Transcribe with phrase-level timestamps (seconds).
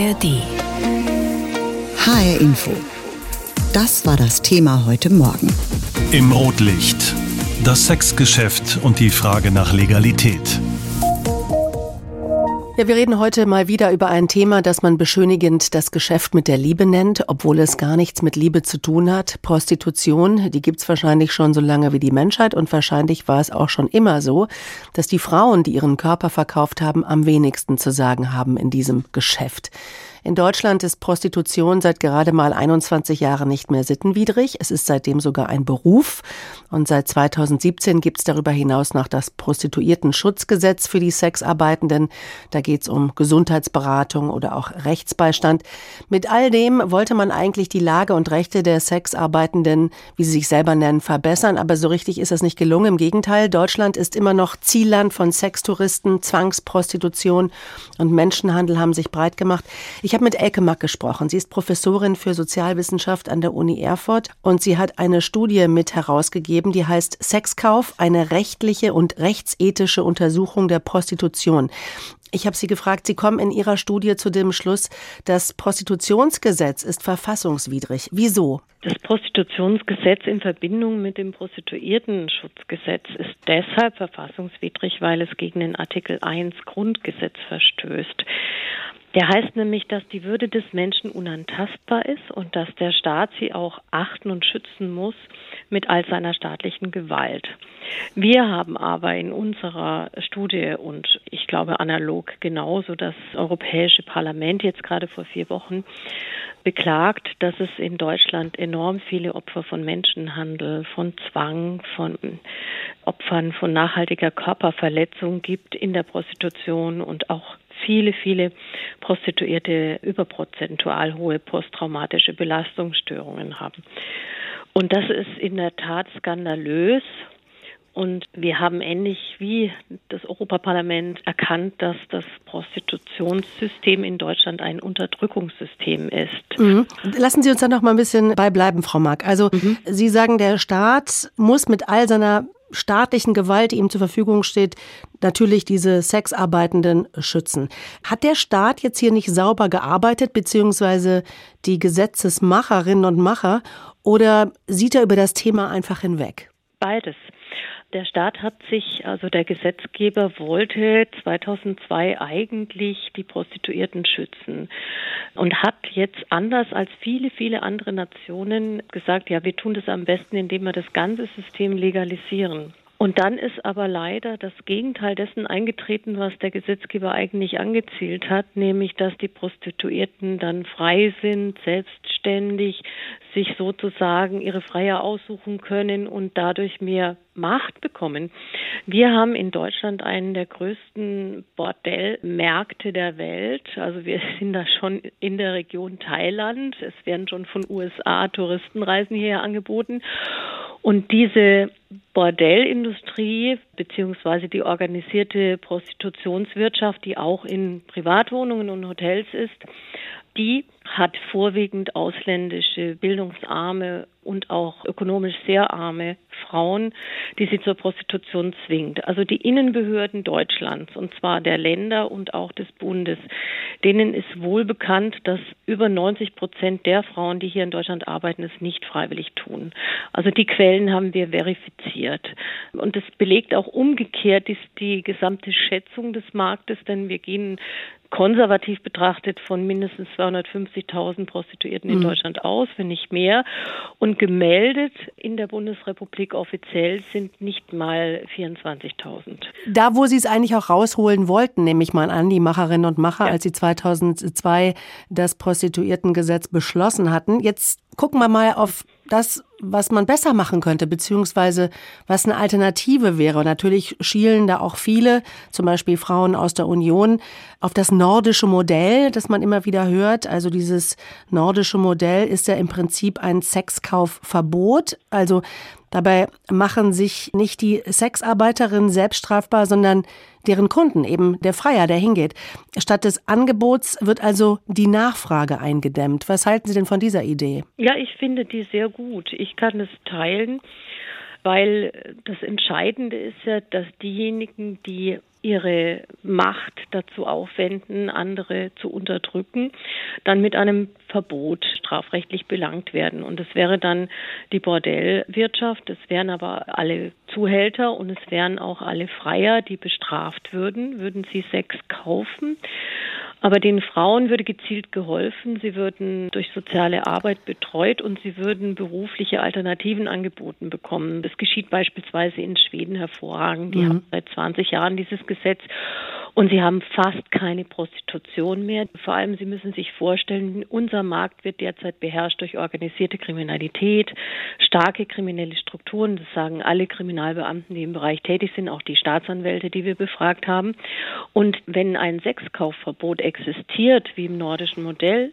[0.00, 0.40] ARD.
[2.06, 2.70] HR Info.
[3.74, 5.48] Das war das Thema heute Morgen.
[6.10, 7.14] Im Rotlicht.
[7.64, 10.58] Das Sexgeschäft und die Frage nach Legalität.
[12.80, 16.48] Ja, wir reden heute mal wieder über ein Thema, das man beschönigend das Geschäft mit
[16.48, 19.42] der Liebe nennt, obwohl es gar nichts mit Liebe zu tun hat.
[19.42, 23.68] Prostitution, die gibt's wahrscheinlich schon so lange wie die Menschheit und wahrscheinlich war es auch
[23.68, 24.46] schon immer so,
[24.94, 29.04] dass die Frauen, die ihren Körper verkauft haben, am wenigsten zu sagen haben in diesem
[29.12, 29.70] Geschäft.
[30.22, 34.56] In Deutschland ist Prostitution seit gerade mal 21 Jahren nicht mehr sittenwidrig.
[34.60, 36.22] Es ist seitdem sogar ein Beruf.
[36.70, 42.08] Und seit 2017 gibt es darüber hinaus noch das Prostituiertenschutzgesetz für die Sexarbeitenden.
[42.50, 45.62] Da geht es um Gesundheitsberatung oder auch Rechtsbeistand.
[46.10, 50.48] Mit all dem wollte man eigentlich die Lage und Rechte der Sexarbeitenden, wie sie sich
[50.48, 51.56] selber nennen, verbessern.
[51.56, 52.86] Aber so richtig ist das nicht gelungen.
[52.86, 57.50] Im Gegenteil, Deutschland ist immer noch Zielland von Sextouristen, Zwangsprostitution
[57.98, 59.64] und Menschenhandel haben sich breit gemacht.
[60.02, 61.30] Ich habe mit Elke Mack gesprochen.
[61.30, 65.94] Sie ist Professorin für Sozialwissenschaft an der Uni Erfurt und sie hat eine Studie mit
[65.94, 71.70] herausgegeben, die heißt Sexkauf, eine rechtliche und rechtsethische Untersuchung der Prostitution.
[72.32, 74.90] Ich habe Sie gefragt, Sie kommen in Ihrer Studie zu dem Schluss,
[75.24, 78.10] das Prostitutionsgesetz ist verfassungswidrig.
[78.12, 78.60] Wieso?
[78.82, 86.18] Das Prostitutionsgesetz in Verbindung mit dem Prostituiertenschutzgesetz ist deshalb verfassungswidrig, weil es gegen den Artikel
[86.20, 88.24] 1 Grundgesetz verstößt.
[89.14, 93.52] Der heißt nämlich, dass die Würde des Menschen unantastbar ist und dass der Staat sie
[93.52, 95.16] auch achten und schützen muss
[95.70, 97.48] mit all seiner staatlichen Gewalt.
[98.14, 104.82] Wir haben aber in unserer Studie und ich glaube analog genauso das Europäische Parlament jetzt
[104.82, 105.84] gerade vor vier Wochen
[106.64, 112.18] beklagt, dass es in Deutschland enorm viele Opfer von Menschenhandel, von Zwang, von
[113.04, 118.52] Opfern von nachhaltiger Körperverletzung gibt in der Prostitution und auch viele, viele
[119.00, 123.82] Prostituierte überprozentual hohe posttraumatische Belastungsstörungen haben.
[124.72, 127.02] Und das ist in der Tat skandalös.
[127.92, 129.72] Und wir haben ähnlich wie
[130.08, 136.58] das Europaparlament erkannt, dass das Prostitutionssystem in Deutschland ein Unterdrückungssystem ist.
[136.58, 136.86] Mhm.
[137.18, 139.26] Lassen Sie uns da noch mal ein bisschen beibleiben, Frau Mack.
[139.26, 139.76] Also mhm.
[139.84, 144.76] Sie sagen, der Staat muss mit all seiner staatlichen Gewalt, die ihm zur Verfügung steht,
[145.20, 147.68] natürlich diese Sexarbeitenden schützen.
[148.04, 151.22] Hat der Staat jetzt hier nicht sauber gearbeitet, beziehungsweise
[151.66, 153.62] die Gesetzesmacherinnen und Macher,
[154.02, 156.50] oder sieht er über das Thema einfach hinweg?
[156.78, 157.14] Beides.
[157.92, 164.68] Der Staat hat sich, also der Gesetzgeber wollte 2002 eigentlich die Prostituierten schützen
[165.34, 170.04] und hat jetzt anders als viele, viele andere Nationen gesagt, ja, wir tun das am
[170.04, 172.74] besten, indem wir das ganze System legalisieren.
[173.02, 178.54] Und dann ist aber leider das Gegenteil dessen eingetreten, was der Gesetzgeber eigentlich angezielt hat,
[178.56, 182.82] nämlich dass die Prostituierten dann frei sind, selbstständig,
[183.34, 188.30] sich sozusagen ihre Freier aussuchen können und dadurch mehr Macht bekommen.
[188.86, 193.66] Wir haben in Deutschland einen der größten Bordellmärkte der Welt.
[193.76, 196.76] Also wir sind da schon in der Region Thailand.
[196.80, 200.02] Es werden schon von USA Touristenreisen hierher angeboten.
[200.82, 201.70] Und diese
[202.14, 209.56] Bordellindustrie beziehungsweise die organisierte Prostitutionswirtschaft, die auch in Privatwohnungen und Hotels ist,
[210.36, 216.92] die hat vorwiegend ausländische, bildungsarme und auch ökonomisch sehr arme Frauen,
[217.38, 219.06] die sie zur Prostitution zwingt.
[219.06, 223.18] Also die Innenbehörden Deutschlands, und zwar der Länder und auch des Bundes,
[223.82, 228.42] denen ist wohl bekannt, dass über 90 Prozent der Frauen, die hier in Deutschland arbeiten,
[228.42, 229.72] es nicht freiwillig tun.
[230.12, 232.26] Also die Quellen haben wir verifiziert.
[232.72, 237.58] Und das belegt auch umgekehrt die, die gesamte Schätzung des Marktes, denn wir gehen
[238.10, 242.02] konservativ betrachtet von mindestens 250.000 Prostituierten in mhm.
[242.02, 243.44] Deutschland aus, wenn nicht mehr.
[243.98, 249.44] Und gemeldet in der Bundesrepublik offiziell sind nicht mal 24.000.
[249.68, 252.98] Da, wo Sie es eigentlich auch rausholen wollten, nehme ich mal an, die Macherinnen und
[252.98, 253.32] Macher, ja.
[253.32, 254.74] als Sie 2002
[255.08, 257.40] das Prostituiertengesetz beschlossen hatten.
[257.40, 261.70] Jetzt gucken wir mal auf das, was man besser machen könnte, beziehungsweise
[262.06, 263.38] was eine Alternative wäre.
[263.38, 267.20] Und natürlich schielen da auch viele, zum Beispiel Frauen aus der Union,
[267.60, 270.26] auf das nordische Modell, das man immer wieder hört.
[270.26, 270.96] Also dieses
[271.30, 274.98] nordische Modell ist ja im Prinzip ein Sexkaufverbot.
[275.10, 275.42] Also
[275.90, 280.04] Dabei machen sich nicht die Sexarbeiterinnen selbst strafbar, sondern
[280.46, 282.34] deren Kunden, eben der Freier, der hingeht.
[282.78, 286.28] Statt des Angebots wird also die Nachfrage eingedämmt.
[286.28, 287.64] Was halten Sie denn von dieser Idee?
[287.76, 289.32] Ja, ich finde die sehr gut.
[289.32, 290.60] Ich kann es teilen,
[291.42, 299.72] weil das Entscheidende ist ja, dass diejenigen, die ihre Macht dazu aufwenden, andere zu unterdrücken,
[300.24, 303.22] dann mit einem Verbot strafrechtlich belangt werden.
[303.22, 304.08] Und es wäre dann
[304.52, 310.52] die Bordellwirtschaft, es wären aber alle Zuhälter und es wären auch alle Freier, die bestraft
[310.52, 312.56] würden, würden sie Sex kaufen.
[313.42, 315.58] Aber den Frauen würde gezielt geholfen.
[315.62, 321.22] Sie würden durch soziale Arbeit betreut und sie würden berufliche Alternativen angeboten bekommen.
[321.22, 323.74] Das geschieht beispielsweise in Schweden hervorragend.
[323.74, 323.88] Die mhm.
[323.88, 325.60] haben seit 20 Jahren dieses Gesetz
[326.34, 328.86] und sie haben fast keine Prostitution mehr.
[329.04, 334.12] Vor allem, Sie müssen sich vorstellen, unser Markt wird derzeit beherrscht durch organisierte Kriminalität,
[334.58, 336.16] starke kriminelle Strukturen.
[336.16, 340.46] Das sagen alle Kriminalbeamten, die im Bereich tätig sind, auch die Staatsanwälte, die wir befragt
[340.46, 340.74] haben.
[341.32, 345.32] Und wenn ein Sexkaufverbot existiert, wie im nordischen Modell,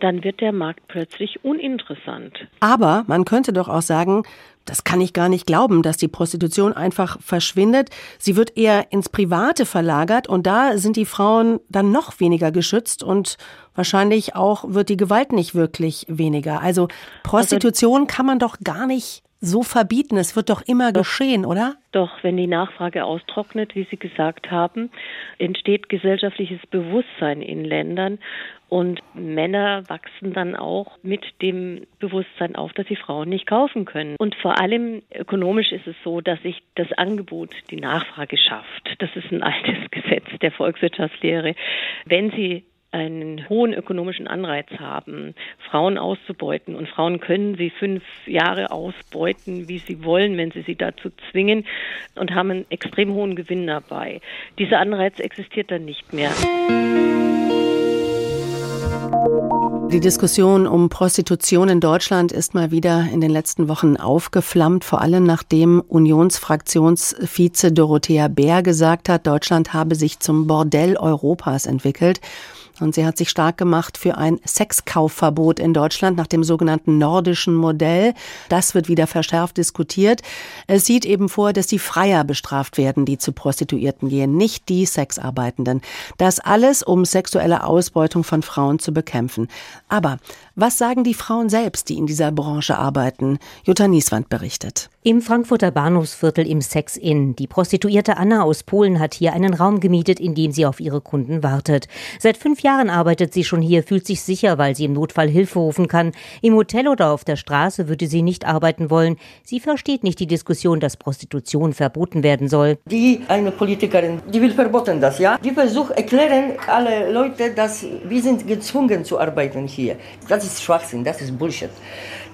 [0.00, 2.46] dann wird der Markt plötzlich uninteressant.
[2.60, 4.24] Aber man könnte doch auch sagen,
[4.66, 7.90] das kann ich gar nicht glauben, dass die Prostitution einfach verschwindet.
[8.18, 13.02] Sie wird eher ins Private verlagert und da sind die Frauen dann noch weniger geschützt
[13.02, 13.36] und
[13.74, 16.60] wahrscheinlich auch wird die Gewalt nicht wirklich weniger.
[16.60, 16.88] Also
[17.22, 20.16] Prostitution also, kann man doch gar nicht so verbieten.
[20.16, 21.76] Es wird doch immer doch, geschehen, oder?
[21.92, 24.90] Doch, wenn die Nachfrage austrocknet, wie Sie gesagt haben,
[25.38, 28.18] entsteht gesellschaftliches Bewusstsein in Ländern
[28.68, 34.16] und Männer wachsen dann auch mit dem Bewusstsein auf, dass sie Frauen nicht kaufen können.
[34.18, 38.96] Und vor allem ökonomisch ist es so, dass sich das Angebot die Nachfrage schafft.
[38.98, 41.54] Das ist ein altes Gesetz der Volkswirtschaftslehre.
[42.06, 45.34] Wenn Sie einen hohen ökonomischen Anreiz haben,
[45.70, 46.74] Frauen auszubeuten.
[46.74, 51.66] Und Frauen können sie fünf Jahre ausbeuten, wie sie wollen, wenn sie sie dazu zwingen
[52.14, 54.20] und haben einen extrem hohen Gewinn dabei.
[54.58, 56.30] Dieser Anreiz existiert dann nicht mehr.
[59.08, 59.65] Thank you.
[59.92, 65.00] Die Diskussion um Prostitution in Deutschland ist mal wieder in den letzten Wochen aufgeflammt, vor
[65.00, 72.20] allem nachdem Unionsfraktionsvize Dorothea Bär gesagt hat, Deutschland habe sich zum Bordell Europas entwickelt.
[72.80, 77.54] Und sie hat sich stark gemacht für ein Sexkaufverbot in Deutschland nach dem sogenannten nordischen
[77.54, 78.12] Modell.
[78.48, 80.20] Das wird wieder verschärft diskutiert.
[80.66, 84.84] Es sieht eben vor, dass die Freier bestraft werden, die zu Prostituierten gehen, nicht die
[84.84, 85.80] Sexarbeitenden.
[86.18, 89.48] Das alles, um sexuelle Ausbeutung von Frauen zu bekämpfen.
[89.88, 90.18] Aber
[90.58, 93.38] was sagen die Frauen selbst, die in dieser Branche arbeiten?
[93.64, 94.88] Jutta Nieswand berichtet.
[95.02, 97.36] Im Frankfurter Bahnhofsviertel im Sex Inn.
[97.36, 101.02] Die Prostituierte Anna aus Polen hat hier einen Raum gemietet, in dem sie auf ihre
[101.02, 101.88] Kunden wartet.
[102.18, 105.58] Seit fünf Jahren arbeitet sie schon hier, fühlt sich sicher, weil sie im Notfall Hilfe
[105.58, 106.12] rufen kann.
[106.40, 109.16] Im Hotel oder auf der Straße würde sie nicht arbeiten wollen.
[109.44, 112.78] Sie versteht nicht die Diskussion, dass Prostitution verboten werden soll.
[112.86, 115.38] Die eine Politikerin, die will verboten das, ja?
[115.38, 119.96] Die versucht erklären alle Leute, dass wir sind gezwungen zu arbeiten hier.
[120.28, 121.70] Das ist Schwachsinn, das ist Bullshit.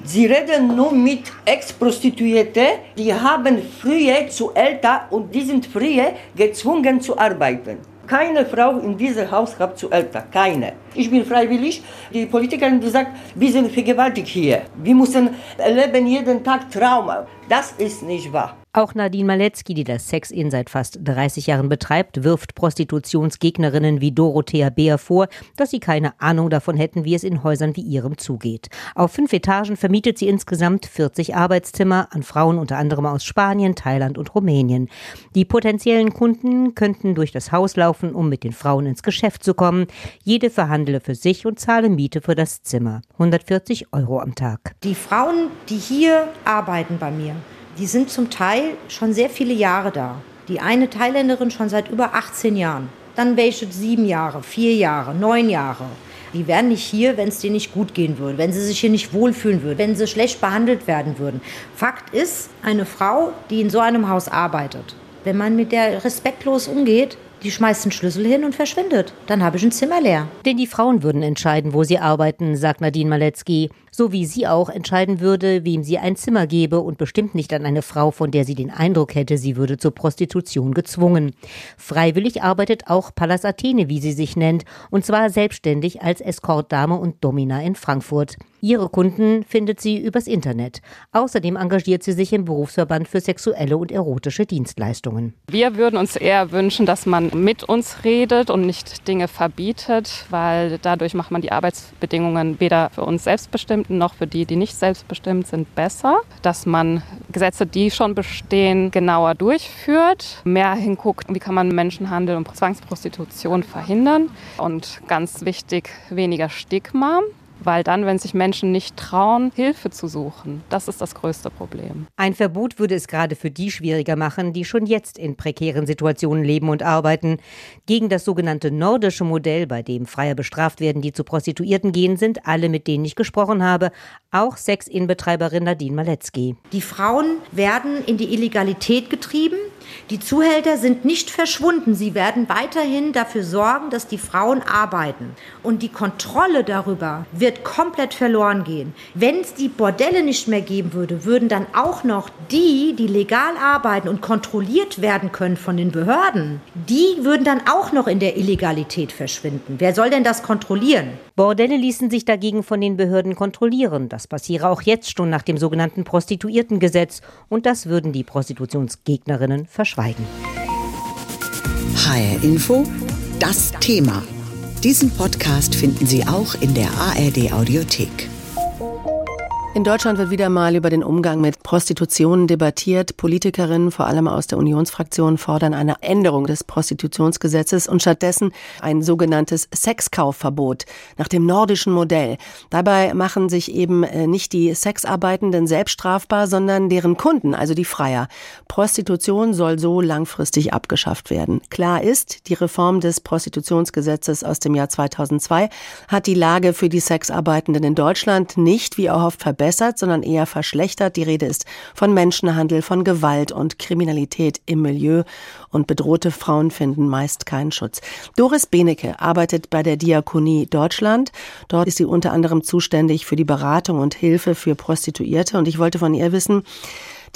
[0.04, 2.66] Sie reden nur mit Ex-Prostituierte,
[2.96, 7.78] die haben früher zu älter und die sind früher gezwungen zu arbeiten.
[8.06, 10.72] Keine Frau in diesem Haus hat zu älter, keine.
[10.94, 11.82] Ich bin freiwillig.
[12.12, 14.62] Die Politikerin, sagt, wir sind vergewaltigt hier.
[14.82, 17.26] Wir müssen erleben jeden Tag Trauma.
[17.48, 18.61] Das ist nicht wahr.
[18.74, 24.70] Auch Nadine Maletzki, die das Sex-In seit fast 30 Jahren betreibt, wirft Prostitutionsgegnerinnen wie Dorothea
[24.70, 25.28] Beer vor,
[25.58, 28.70] dass sie keine Ahnung davon hätten, wie es in Häusern wie ihrem zugeht.
[28.94, 34.16] Auf fünf Etagen vermietet sie insgesamt 40 Arbeitszimmer an Frauen unter anderem aus Spanien, Thailand
[34.16, 34.88] und Rumänien.
[35.34, 39.52] Die potenziellen Kunden könnten durch das Haus laufen, um mit den Frauen ins Geschäft zu
[39.52, 39.86] kommen.
[40.22, 43.02] Jede verhandle für sich und zahle Miete für das Zimmer.
[43.18, 44.76] 140 Euro am Tag.
[44.82, 47.36] Die Frauen, die hier arbeiten bei mir,
[47.78, 50.16] die sind zum Teil schon sehr viele Jahre da.
[50.48, 52.88] Die eine Thailänderin schon seit über 18 Jahren.
[53.16, 55.86] Dann welche sieben Jahre, vier Jahre, neun Jahre.
[56.34, 58.90] Die wären nicht hier, wenn es denen nicht gut gehen würde, wenn sie sich hier
[58.90, 61.42] nicht wohlfühlen würden, wenn sie schlecht behandelt werden würden.
[61.76, 66.68] Fakt ist, eine Frau, die in so einem Haus arbeitet, wenn man mit der respektlos
[66.68, 69.12] umgeht, die schmeißt den Schlüssel hin und verschwindet.
[69.26, 70.28] Dann habe ich ein Zimmer leer.
[70.44, 74.70] Denn die Frauen würden entscheiden, wo sie arbeiten, sagt Nadine Maletzki so wie sie auch
[74.70, 78.44] entscheiden würde, wem sie ein Zimmer gebe und bestimmt nicht an eine Frau, von der
[78.44, 81.32] sie den Eindruck hätte, sie würde zur Prostitution gezwungen.
[81.76, 87.22] Freiwillig arbeitet auch Pallas Athene, wie sie sich nennt, und zwar selbstständig als Escortdame und
[87.22, 88.36] Domina in Frankfurt.
[88.64, 90.80] Ihre Kunden findet sie übers Internet.
[91.12, 95.34] Außerdem engagiert sie sich im Berufsverband für sexuelle und erotische Dienstleistungen.
[95.50, 100.78] Wir würden uns eher wünschen, dass man mit uns redet und nicht Dinge verbietet, weil
[100.80, 103.42] dadurch macht man die Arbeitsbedingungen weder für uns selbstbestimmt
[103.82, 106.20] Selbstbestimmten noch für die, die nicht selbstbestimmt sind, besser.
[106.42, 112.56] Dass man Gesetze, die schon bestehen, genauer durchführt, mehr hinguckt, wie kann man Menschenhandel und
[112.56, 114.30] Zwangsprostitution verhindern.
[114.58, 117.20] Und ganz wichtig, weniger Stigma.
[117.64, 122.06] Weil dann, wenn sich Menschen nicht trauen, Hilfe zu suchen, das ist das größte Problem.
[122.16, 126.44] Ein Verbot würde es gerade für die schwieriger machen, die schon jetzt in prekären Situationen
[126.44, 127.38] leben und arbeiten.
[127.86, 132.46] Gegen das sogenannte nordische Modell, bei dem freier bestraft werden, die zu Prostituierten gehen, sind
[132.46, 133.90] alle, mit denen ich gesprochen habe,
[134.30, 136.56] auch Sex-In-Betreiberin Nadine Maletzki.
[136.72, 139.56] Die Frauen werden in die Illegalität getrieben.
[140.10, 141.94] Die Zuhälter sind nicht verschwunden.
[141.94, 145.34] Sie werden weiterhin dafür sorgen, dass die Frauen arbeiten.
[145.62, 148.94] Und die Kontrolle darüber wird komplett verloren gehen.
[149.14, 153.56] Wenn es die Bordelle nicht mehr geben würde, würden dann auch noch die, die legal
[153.56, 158.36] arbeiten und kontrolliert werden können von den Behörden, die würden dann auch noch in der
[158.36, 159.76] Illegalität verschwinden.
[159.78, 161.10] Wer soll denn das kontrollieren?
[161.34, 164.10] Bordelle ließen sich dagegen von den Behörden kontrollieren.
[164.10, 167.22] Das passiere auch jetzt schon nach dem sogenannten Prostituiertengesetz.
[167.48, 170.26] Und das würden die Prostitutionsgegnerinnen verschweigen.
[171.96, 172.84] HR Info,
[173.38, 174.22] das Thema.
[174.84, 178.28] Diesen Podcast finden Sie auch in der ARD Audiothek.
[179.74, 183.16] In Deutschland wird wieder mal über den Umgang mit Prostitution debattiert.
[183.16, 188.52] Politikerinnen, vor allem aus der Unionsfraktion, fordern eine Änderung des Prostitutionsgesetzes und stattdessen
[188.82, 190.84] ein sogenanntes Sexkaufverbot
[191.16, 192.36] nach dem nordischen Modell.
[192.68, 197.86] Dabei machen sich eben äh, nicht die Sexarbeitenden selbst strafbar, sondern deren Kunden, also die
[197.86, 198.28] Freier.
[198.68, 201.62] Prostitution soll so langfristig abgeschafft werden.
[201.70, 205.70] Klar ist, die Reform des Prostitutionsgesetzes aus dem Jahr 2002
[206.08, 210.46] hat die Lage für die Sexarbeitenden in Deutschland nicht, wie erhofft, verbessert verbessert, sondern eher
[210.46, 211.16] verschlechtert.
[211.16, 211.61] Die Rede ist
[211.94, 215.22] von Menschenhandel, von Gewalt und Kriminalität im Milieu
[215.70, 218.00] und bedrohte Frauen finden meist keinen Schutz.
[218.36, 221.32] Doris Benecke arbeitet bei der Diakonie Deutschland.
[221.68, 225.78] Dort ist sie unter anderem zuständig für die Beratung und Hilfe für Prostituierte und ich
[225.78, 226.62] wollte von ihr wissen,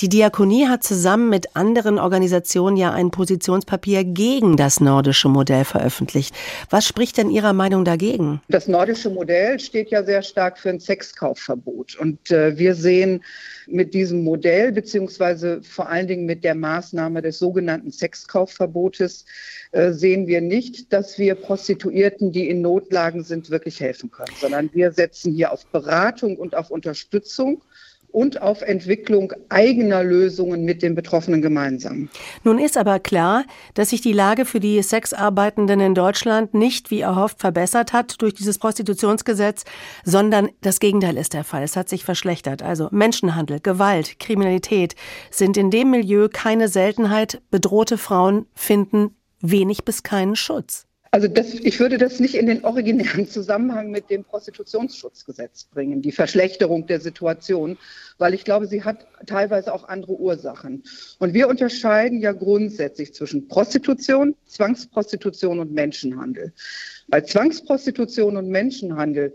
[0.01, 6.35] die Diakonie hat zusammen mit anderen Organisationen ja ein Positionspapier gegen das nordische Modell veröffentlicht.
[6.69, 8.43] Was spricht denn Ihrer Meinung dagegen?
[8.49, 11.97] Das nordische Modell steht ja sehr stark für ein Sexkaufverbot.
[11.97, 13.25] Und äh, wir sehen
[13.67, 19.25] mit diesem Modell, beziehungsweise vor allen Dingen mit der Maßnahme des sogenannten Sexkaufverbotes,
[19.73, 24.69] äh, sehen wir nicht, dass wir Prostituierten, die in Notlagen sind, wirklich helfen können, sondern
[24.75, 27.63] wir setzen hier auf Beratung und auf Unterstützung
[28.17, 32.09] und auf Entwicklung eigener Lösungen mit den Betroffenen gemeinsam.
[32.45, 33.45] Nun ist aber klar,
[33.75, 38.33] dass sich die Lage für die Sexarbeitenden in Deutschland nicht wie erhofft verbessert hat durch
[38.33, 39.65] dieses Prostitutionsgesetz,
[40.03, 41.63] sondern das Gegenteil ist der Fall.
[41.63, 42.63] Es hat sich verschlechtert.
[42.63, 44.95] Also Menschenhandel, Gewalt, Kriminalität
[45.31, 47.43] sind in dem Milieu keine Seltenheit.
[47.51, 50.86] Bedrohte Frauen finden wenig bis keinen Schutz.
[51.17, 56.13] Also das, ich würde das nicht in den originären Zusammenhang mit dem Prostitutionsschutzgesetz bringen, die
[56.13, 57.79] Verschlechterung der Situation,
[58.19, 60.83] weil ich glaube, sie hat teilweise auch andere Ursachen.
[61.19, 66.53] Und wir unterscheiden ja grundsätzlich zwischen Prostitution, Zwangsprostitution und Menschenhandel.
[67.09, 69.33] Bei Zwangsprostitution und Menschenhandel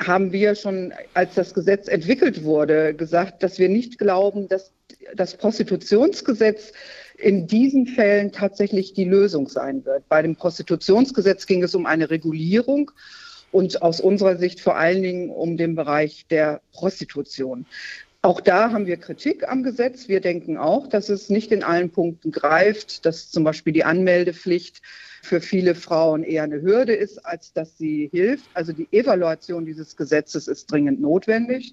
[0.00, 4.70] haben wir schon, als das Gesetz entwickelt wurde, gesagt, dass wir nicht glauben, dass
[5.16, 6.72] das Prostitutionsgesetz
[7.18, 10.08] in diesen Fällen tatsächlich die Lösung sein wird.
[10.08, 12.90] Bei dem Prostitutionsgesetz ging es um eine Regulierung
[13.50, 17.66] und aus unserer Sicht vor allen Dingen um den Bereich der Prostitution.
[18.22, 20.08] Auch da haben wir Kritik am Gesetz.
[20.08, 24.80] Wir denken auch, dass es nicht in allen Punkten greift, dass zum Beispiel die Anmeldepflicht
[25.22, 28.44] für viele Frauen eher eine Hürde ist, als dass sie hilft.
[28.54, 31.72] Also die Evaluation dieses Gesetzes ist dringend notwendig.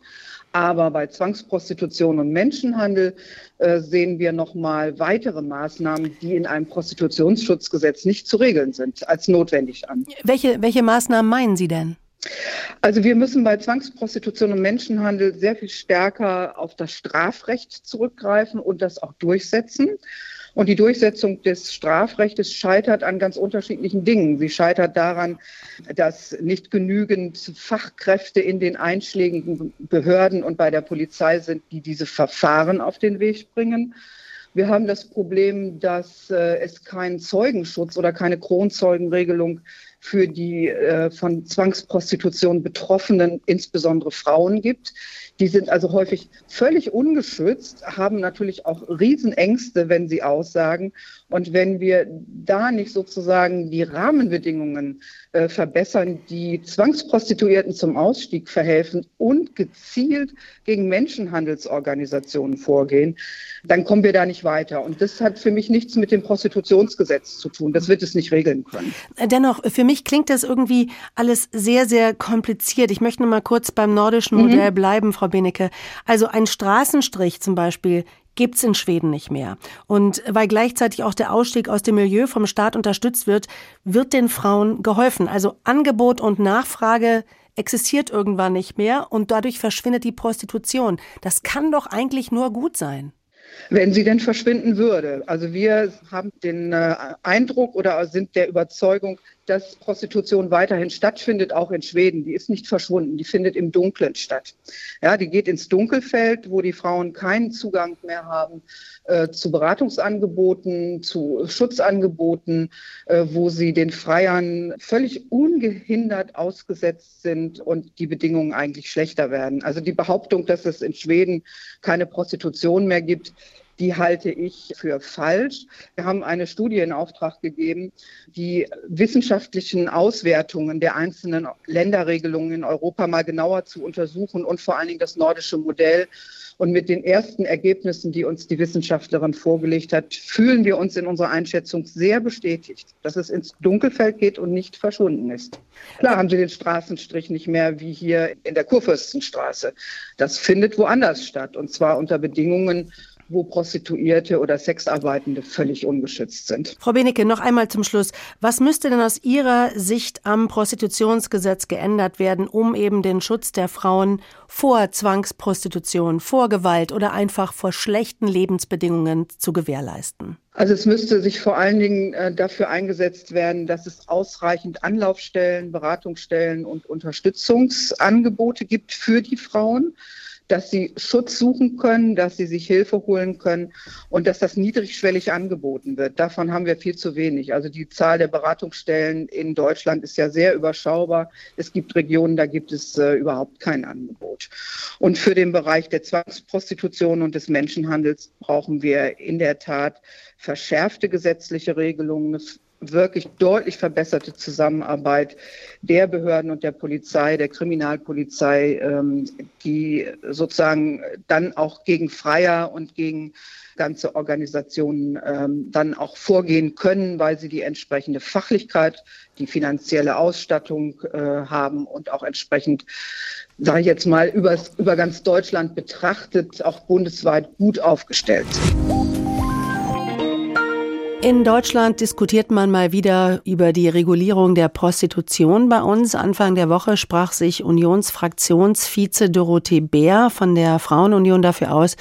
[0.51, 3.15] Aber bei Zwangsprostitution und Menschenhandel
[3.57, 9.07] äh, sehen wir noch mal weitere Maßnahmen, die in einem Prostitutionsschutzgesetz nicht zu regeln sind,
[9.09, 10.05] als notwendig an.
[10.23, 11.97] Welche, welche Maßnahmen meinen Sie denn?
[12.81, 18.81] Also wir müssen bei Zwangsprostitution und Menschenhandel sehr viel stärker auf das Strafrecht zurückgreifen und
[18.81, 19.97] das auch durchsetzen.
[20.59, 24.39] Und die Durchsetzung des Strafrechts scheitert an ganz unterschiedlichen Dingen.
[24.39, 25.39] Sie scheitert daran,
[25.95, 32.05] dass nicht genügend Fachkräfte in den einschlägigen Behörden und bei der Polizei sind, die diese
[32.05, 33.95] Verfahren auf den Weg bringen.
[34.53, 39.61] Wir haben das Problem, dass äh, es keinen Zeugenschutz oder keine Kronzeugenregelung
[39.99, 44.93] für die äh, von Zwangsprostitution Betroffenen, insbesondere Frauen gibt.
[45.39, 50.91] Die sind also häufig völlig ungeschützt, haben natürlich auch Riesenängste, wenn sie aussagen.
[51.29, 52.07] Und wenn wir
[52.45, 55.01] da nicht sozusagen die Rahmenbedingungen
[55.31, 60.33] äh, verbessern, die Zwangsprostituierten zum Ausstieg verhelfen und gezielt
[60.65, 63.15] gegen Menschenhandelsorganisationen vorgehen,
[63.63, 64.83] dann kommen wir da nicht weiter.
[64.83, 67.71] Und das hat für mich nichts mit dem Prostitutionsgesetz zu tun.
[67.71, 68.93] Das wird es nicht regeln können.
[69.31, 72.91] Dennoch, für mich klingt das irgendwie alles sehr, sehr kompliziert.
[72.91, 74.75] Ich möchte noch mal kurz beim nordischen Modell mhm.
[74.75, 75.71] bleiben, Frau Benecke.
[76.05, 78.05] Also ein Straßenstrich zum Beispiel
[78.35, 79.57] gibt's in Schweden nicht mehr.
[79.87, 83.47] Und weil gleichzeitig auch der Ausstieg aus dem Milieu vom Staat unterstützt wird,
[83.83, 85.27] wird den Frauen geholfen.
[85.27, 87.23] Also Angebot und Nachfrage
[87.55, 91.01] existiert irgendwann nicht mehr und dadurch verschwindet die Prostitution.
[91.21, 93.11] Das kann doch eigentlich nur gut sein.
[93.69, 95.23] Wenn sie denn verschwinden würde.
[95.25, 99.19] Also wir haben den äh, Eindruck oder sind der Überzeugung,
[99.49, 102.23] dass Prostitution weiterhin stattfindet, auch in Schweden.
[102.23, 104.53] Die ist nicht verschwunden, die findet im Dunkeln statt.
[105.01, 108.61] Ja, die geht ins Dunkelfeld, wo die Frauen keinen Zugang mehr haben
[109.05, 112.69] äh, zu Beratungsangeboten, zu Schutzangeboten,
[113.07, 119.63] äh, wo sie den Freiern völlig ungehindert ausgesetzt sind und die Bedingungen eigentlich schlechter werden.
[119.63, 121.43] Also die Behauptung, dass es in Schweden
[121.81, 123.33] keine Prostitution mehr gibt,
[123.79, 125.65] die halte ich für falsch.
[125.95, 127.91] Wir haben eine Studie in Auftrag gegeben,
[128.27, 134.89] die wissenschaftlichen Auswertungen der einzelnen Länderregelungen in Europa mal genauer zu untersuchen und vor allen
[134.89, 136.07] Dingen das nordische Modell.
[136.57, 141.07] Und mit den ersten Ergebnissen, die uns die Wissenschaftlerin vorgelegt hat, fühlen wir uns in
[141.07, 145.57] unserer Einschätzung sehr bestätigt, dass es ins Dunkelfeld geht und nicht verschwunden ist.
[145.99, 149.71] Klar haben Sie den Straßenstrich nicht mehr wie hier in der Kurfürstenstraße.
[150.17, 152.91] Das findet woanders statt und zwar unter Bedingungen,
[153.29, 156.75] wo Prostituierte oder Sexarbeitende völlig ungeschützt sind.
[156.79, 158.11] Frau Benecke, noch einmal zum Schluss.
[158.41, 163.67] Was müsste denn aus Ihrer Sicht am Prostitutionsgesetz geändert werden, um eben den Schutz der
[163.67, 170.37] Frauen vor Zwangsprostitution, vor Gewalt oder einfach vor schlechten Lebensbedingungen zu gewährleisten?
[170.53, 175.71] Also es müsste sich vor allen Dingen äh, dafür eingesetzt werden, dass es ausreichend Anlaufstellen,
[175.71, 179.95] Beratungsstellen und Unterstützungsangebote gibt für die Frauen
[180.49, 183.71] dass sie Schutz suchen können, dass sie sich Hilfe holen können
[184.09, 186.19] und dass das niedrigschwellig angeboten wird.
[186.19, 187.53] Davon haben wir viel zu wenig.
[187.53, 191.29] Also die Zahl der Beratungsstellen in Deutschland ist ja sehr überschaubar.
[191.55, 194.49] Es gibt Regionen, da gibt es äh, überhaupt kein Angebot.
[194.97, 200.01] Und für den Bereich der Zwangsprostitution und des Menschenhandels brauchen wir in der Tat
[200.37, 202.31] verschärfte gesetzliche Regelungen,
[202.81, 205.35] wirklich deutlich verbesserte Zusammenarbeit
[205.81, 209.25] der Behörden und der Polizei, der Kriminalpolizei, ähm,
[209.63, 213.33] die sozusagen dann auch gegen Freier und gegen
[213.75, 219.03] ganze Organisationen ähm, dann auch vorgehen können, weil sie die entsprechende Fachlichkeit,
[219.39, 222.85] die finanzielle Ausstattung äh, haben und auch entsprechend,
[223.57, 228.98] sage ich jetzt mal, übers, über ganz Deutschland betrachtet, auch bundesweit gut aufgestellt sind.
[231.21, 236.15] In Deutschland diskutiert man mal wieder über die Regulierung der Prostitution bei uns.
[236.15, 241.97] Anfang der Woche sprach sich Unionsfraktionsvize Dorothee Bär von der Frauenunion dafür aus,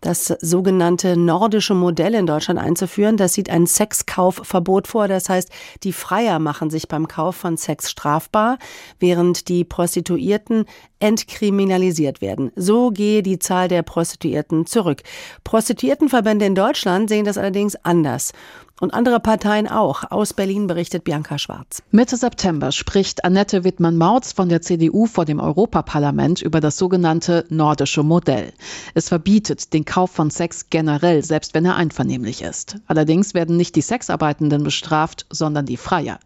[0.00, 3.16] das sogenannte nordische Modell in Deutschland einzuführen.
[3.16, 5.08] Das sieht ein Sexkaufverbot vor.
[5.08, 5.50] Das heißt,
[5.82, 8.58] die Freier machen sich beim Kauf von Sex strafbar,
[8.98, 10.66] während die Prostituierten
[11.00, 12.52] entkriminalisiert werden.
[12.56, 15.02] So gehe die Zahl der Prostituierten zurück.
[15.44, 18.32] Prostituiertenverbände in Deutschland sehen das allerdings anders.
[18.78, 20.10] Und andere Parteien auch.
[20.10, 21.82] Aus Berlin berichtet Bianca Schwarz.
[21.92, 28.02] Mitte September spricht Annette Wittmann-Mautz von der CDU vor dem Europaparlament über das sogenannte nordische
[28.02, 28.52] Modell.
[28.92, 32.76] Es verbietet den Kauf von Sex generell, selbst wenn er einvernehmlich ist.
[32.86, 36.18] Allerdings werden nicht die Sexarbeitenden bestraft, sondern die Freier.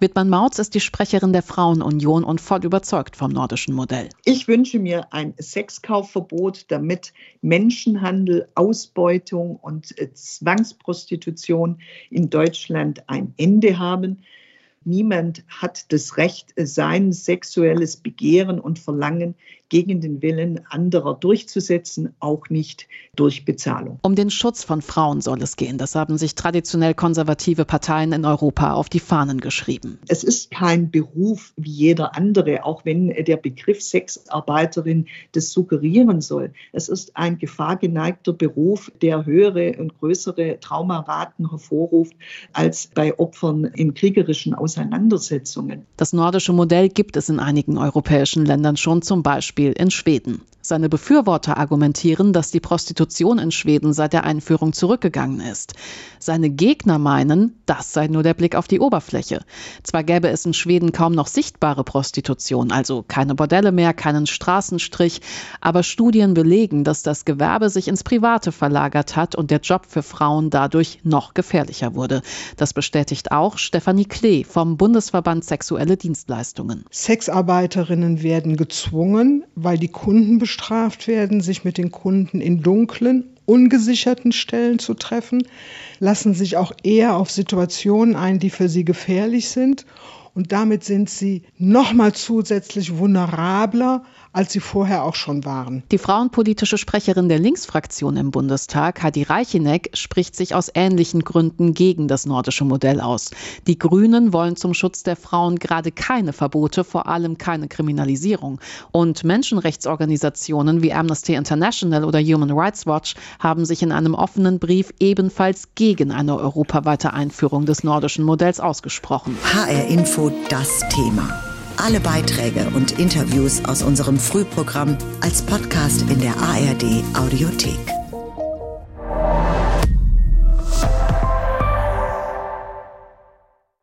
[0.00, 4.08] Wittmann-Mautz ist die Sprecherin der Frauenunion und voll überzeugt vom nordischen Modell.
[4.24, 14.18] Ich wünsche mir ein Sexkaufverbot, damit Menschenhandel, Ausbeutung und Zwangsprostitution in Deutschland ein Ende haben.
[14.84, 19.34] Niemand hat das Recht, sein sexuelles Begehren und Verlangen
[19.68, 23.98] gegen den Willen anderer durchzusetzen, auch nicht durch Bezahlung.
[24.02, 25.78] Um den Schutz von Frauen soll es gehen.
[25.78, 29.98] Das haben sich traditionell konservative Parteien in Europa auf die Fahnen geschrieben.
[30.08, 36.52] Es ist kein Beruf wie jeder andere, auch wenn der Begriff Sexarbeiterin das suggerieren soll.
[36.72, 42.14] Es ist ein gefahrgeneigter Beruf, der höhere und größere Traumaraten hervorruft
[42.52, 45.86] als bei Opfern in kriegerischen Auseinandersetzungen.
[45.96, 50.42] Das nordische Modell gibt es in einigen europäischen Ländern schon, zum Beispiel Beispiel in Schweden.
[50.68, 55.72] Seine Befürworter argumentieren, dass die Prostitution in Schweden seit der Einführung zurückgegangen ist.
[56.18, 59.40] Seine Gegner meinen, das sei nur der Blick auf die Oberfläche.
[59.82, 65.22] Zwar gäbe es in Schweden kaum noch sichtbare Prostitution, also keine Bordelle mehr, keinen Straßenstrich,
[65.62, 70.02] aber Studien belegen, dass das Gewerbe sich ins Private verlagert hat und der Job für
[70.02, 72.20] Frauen dadurch noch gefährlicher wurde.
[72.58, 76.84] Das bestätigt auch Stefanie Klee vom Bundesverband Sexuelle Dienstleistungen.
[76.90, 84.32] Sexarbeiterinnen werden gezwungen, weil die Kunden bestraft werden, sich mit den Kunden in dunklen, ungesicherten
[84.32, 85.44] Stellen zu treffen,
[86.00, 89.86] lassen sich auch eher auf Situationen ein, die für sie gefährlich sind.
[90.34, 94.04] Und damit sind sie nochmal zusätzlich vulnerabler
[94.38, 95.82] als sie vorher auch schon waren.
[95.90, 102.06] Die frauenpolitische Sprecherin der Linksfraktion im Bundestag, Heidi Reicheneck, spricht sich aus ähnlichen Gründen gegen
[102.06, 103.32] das nordische Modell aus.
[103.66, 108.60] Die Grünen wollen zum Schutz der Frauen gerade keine Verbote, vor allem keine Kriminalisierung.
[108.92, 114.94] Und Menschenrechtsorganisationen wie Amnesty International oder Human Rights Watch haben sich in einem offenen Brief
[115.00, 119.36] ebenfalls gegen eine europaweite Einführung des nordischen Modells ausgesprochen.
[119.52, 121.47] HR Info das Thema.
[121.80, 127.97] Alle Beiträge und Interviews aus unserem Frühprogramm als Podcast in der ARD Audiothek.